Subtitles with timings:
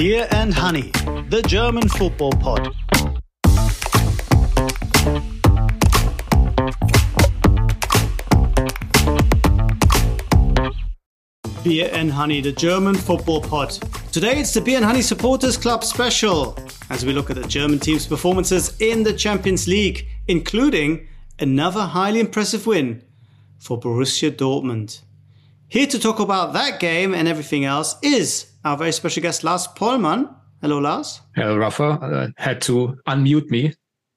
[0.00, 0.90] Beer and Honey,
[1.28, 2.74] the German football pod.
[11.62, 13.72] Beer and Honey, the German football pod.
[14.10, 16.58] Today it's the Beer and Honey Supporters Club special
[16.88, 21.06] as we look at the German team's performances in the Champions League, including
[21.38, 23.02] another highly impressive win
[23.58, 25.02] for Borussia Dortmund.
[25.68, 29.66] Here to talk about that game and everything else is our very special guest, Lars
[29.66, 30.34] Pollmann.
[30.60, 31.20] Hello, Lars.
[31.34, 32.32] Hello, Rafa.
[32.38, 33.74] I had to unmute me.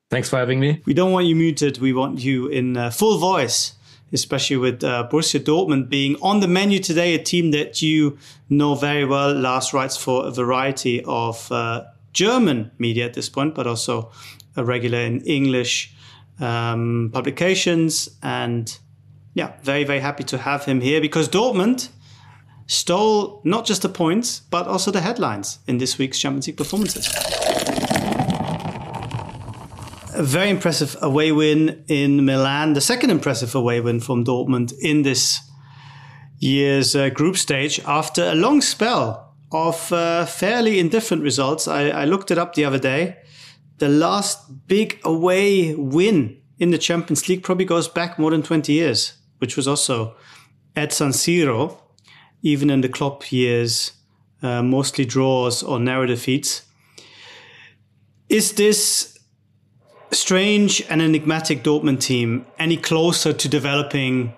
[0.10, 0.82] Thanks for having me.
[0.86, 1.80] We don't want you muted.
[1.80, 3.74] We want you in uh, full voice
[4.14, 8.76] especially with uh, Borussia Dortmund being on the menu today, a team that you know
[8.76, 9.34] very well.
[9.34, 11.84] Lars writes for a variety of uh,
[12.14, 14.12] German media at this point, but also
[14.55, 15.94] a regular in English
[16.40, 18.10] um, publications.
[18.22, 18.78] And
[19.34, 21.90] yeah, very, very happy to have him here because Dortmund
[22.73, 27.07] stole not just the points, but also the headlines in this week's Champions League performances
[30.16, 35.01] a very impressive away win in Milan, the second impressive away win from Dortmund in
[35.01, 35.40] this
[36.40, 41.68] year's uh, group stage after a long spell of uh, fairly indifferent results.
[41.68, 43.18] I, I, looked it up the other day.
[43.77, 48.71] The last big away win in the Champions League probably goes back more than 20
[48.71, 50.16] years, which was also
[50.76, 51.77] at San Siro,
[52.44, 53.94] even in the Klopp years,
[54.44, 56.63] uh, mostly draws or narrow defeats.
[58.30, 59.18] Is this
[60.12, 64.34] strange and enigmatic Dortmund team any closer to developing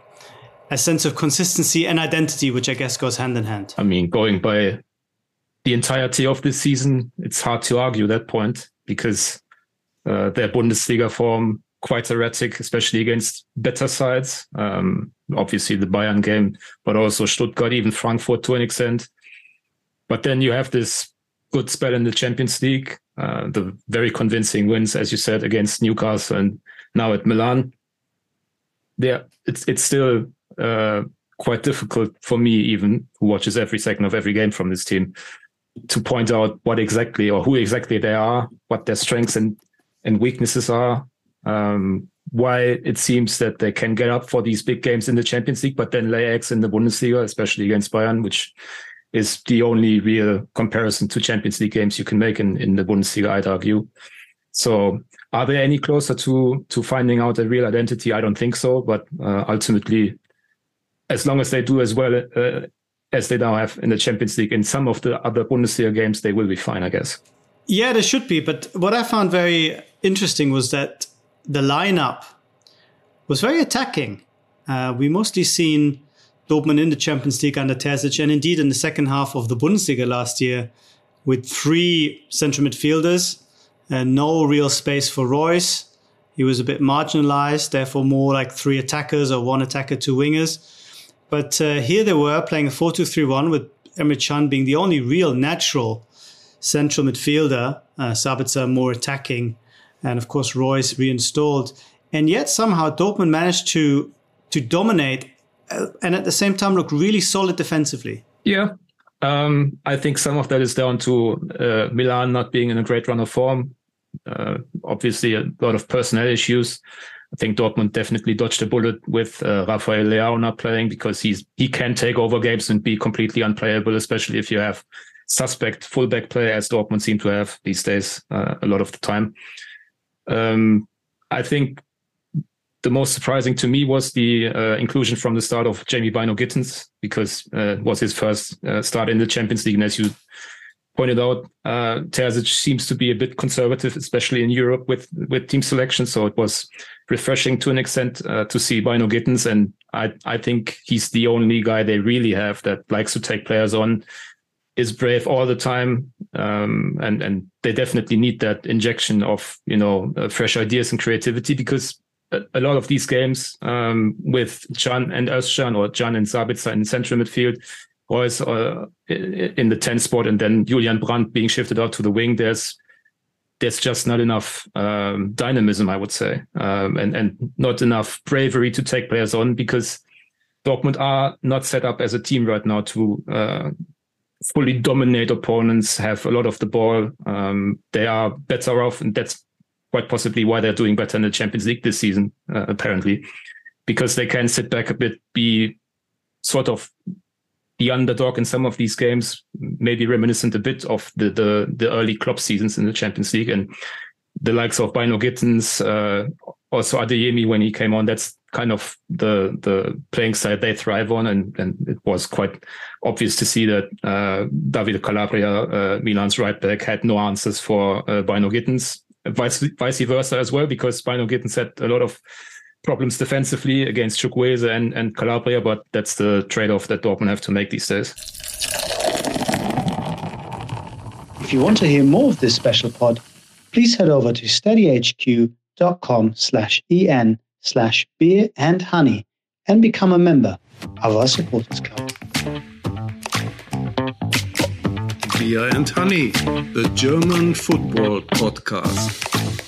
[0.72, 3.74] a sense of consistency and identity, which I guess goes hand in hand?
[3.78, 4.80] I mean, going by
[5.64, 9.42] the entirety of this season, it's hard to argue that point because
[10.06, 14.48] uh, their Bundesliga form quite erratic, especially against better sides.
[14.56, 19.08] Um, obviously, the Bayern game, but also Stuttgart, even Frankfurt to an extent.
[20.10, 21.14] But then you have this
[21.54, 25.84] good spell in the Champions League, uh, the very convincing wins, as you said, against
[25.84, 26.60] Newcastle and
[26.96, 27.72] now at Milan.
[28.98, 30.26] Yeah, it's it's still
[30.60, 31.04] uh,
[31.38, 35.14] quite difficult for me, even who watches every second of every game from this team,
[35.90, 39.56] to point out what exactly or who exactly they are, what their strengths and
[40.04, 41.06] and weaknesses are.
[41.46, 45.24] Um, why it seems that they can get up for these big games in the
[45.24, 48.54] Champions League, but then lay eggs in the Bundesliga, especially against Bayern, which
[49.14, 52.84] is the only real comparison to Champions League games you can make in, in the
[52.84, 53.88] Bundesliga, I'd argue.
[54.52, 55.00] So
[55.34, 58.14] are they any closer to to finding out a real identity?
[58.14, 58.82] I don't think so.
[58.82, 60.18] But uh, ultimately,
[61.10, 62.62] as long as they do as well uh,
[63.12, 66.22] as they now have in the Champions League in some of the other Bundesliga games,
[66.22, 67.20] they will be fine, I guess.
[67.68, 68.40] Yeah, they should be.
[68.40, 71.08] But what I found very interesting was that
[71.48, 72.24] the lineup
[73.28, 74.24] was very attacking.
[74.68, 76.02] Uh, we mostly seen
[76.50, 79.56] Dortmund in the Champions League under Terzic, and indeed in the second half of the
[79.56, 80.72] Bundesliga last year,
[81.26, 83.42] with three central midfielders
[83.90, 85.86] and no real space for Reus.
[86.36, 90.60] He was a bit marginalized, therefore more like three attackers or one attacker, two wingers.
[91.30, 94.66] But uh, here they were playing a 4 2 3 1 with Emre Can being
[94.66, 96.06] the only real natural
[96.60, 99.56] central midfielder, uh, Sabitzer more attacking,
[100.06, 101.74] and of course Reus reinstalled.
[102.14, 104.14] And yet somehow Dortmund managed to
[104.52, 105.32] to dominate
[105.72, 108.24] uh, and at the same time look really solid defensively.
[108.44, 108.74] Yeah.
[109.22, 112.84] Um, I think some of that is down to uh, Milan not being in a
[112.84, 113.76] great run of form.
[114.26, 116.80] Uh, obviously, a lot of personnel issues.
[117.34, 121.44] I think Dortmund definitely dodged a bullet with uh, Rafael Leao not playing because he's
[121.58, 124.86] he can take over games and be completely unplayable, especially if you have
[125.28, 129.00] suspect fullback play as Dortmund seem to have these days uh, a lot of the
[129.00, 129.34] time.
[130.28, 130.88] Um,
[131.32, 131.82] I think
[132.84, 136.88] the most surprising to me was the uh, inclusion from the start of Jamie Bynoe-Gittens
[137.02, 139.76] because uh, it was his first uh, start in the Champions League.
[139.76, 140.12] And as you
[140.96, 145.48] pointed out, uh, Terzic seems to be a bit conservative, especially in Europe with with
[145.48, 146.06] team selection.
[146.06, 146.70] So it was
[147.10, 151.62] refreshing to an extent uh, to see Bynoe-Gittens, and I I think he's the only
[151.62, 154.06] guy they really have that likes to take players on,
[154.76, 159.78] is brave all the time, um, and and they definitely need that injection of you
[159.78, 162.00] know uh, fresh ideas and creativity because
[162.32, 166.86] a, lot of these games um, with Can and Özcan or Can and Sabitzer in
[166.86, 167.62] central midfield,
[168.10, 172.12] Reus uh, in the 10 spot, and then Julian Brandt being shifted out to the
[172.12, 172.36] wing.
[172.36, 172.78] There's
[173.60, 178.72] there's just not enough um, dynamism, I would say, um, and and not enough bravery
[178.72, 180.00] to take players on because
[180.66, 183.70] Dortmund are not set up as a team right now to uh,
[184.54, 187.10] fully dominate opponents, have a lot of the ball.
[187.26, 189.44] Um, they are better off, and that's
[189.92, 193.26] quite possibly why they're doing better in the Champions League this season, uh, apparently,
[193.86, 195.78] because they can sit back a bit, be
[196.42, 196.90] sort of
[197.80, 201.92] the underdog in some of these games, maybe reminiscent a bit of the the, the
[201.92, 203.74] early Klopp seasons in the Champions League and
[204.42, 206.28] the likes of Bynoe-Gittens, uh,
[206.72, 208.06] also Adeyemi when he came on.
[208.06, 212.64] That's kind of the the playing side they thrive on, and and it was quite
[213.04, 217.98] obvious to see that uh, Davide Calabria, uh, Milan's right back, had no answers for
[218.10, 219.02] uh, Bynoe-Gittens.
[219.28, 222.20] Vice vice versa as well, because Bynoe-Gittens had a lot of
[222.84, 227.52] problems defensively against Chukwueze and, and Calabria, but that's the trade-off that Dortmund have to
[227.52, 228.14] make these days.
[231.42, 233.20] If you want to hear more of this special pod,
[233.72, 239.26] please head over to steadyhq.com slash en slash beer and honey
[239.68, 240.58] and become a member
[241.04, 242.12] of our supporters club.
[245.40, 246.32] Beer and Honey,
[246.74, 249.65] the German football podcast.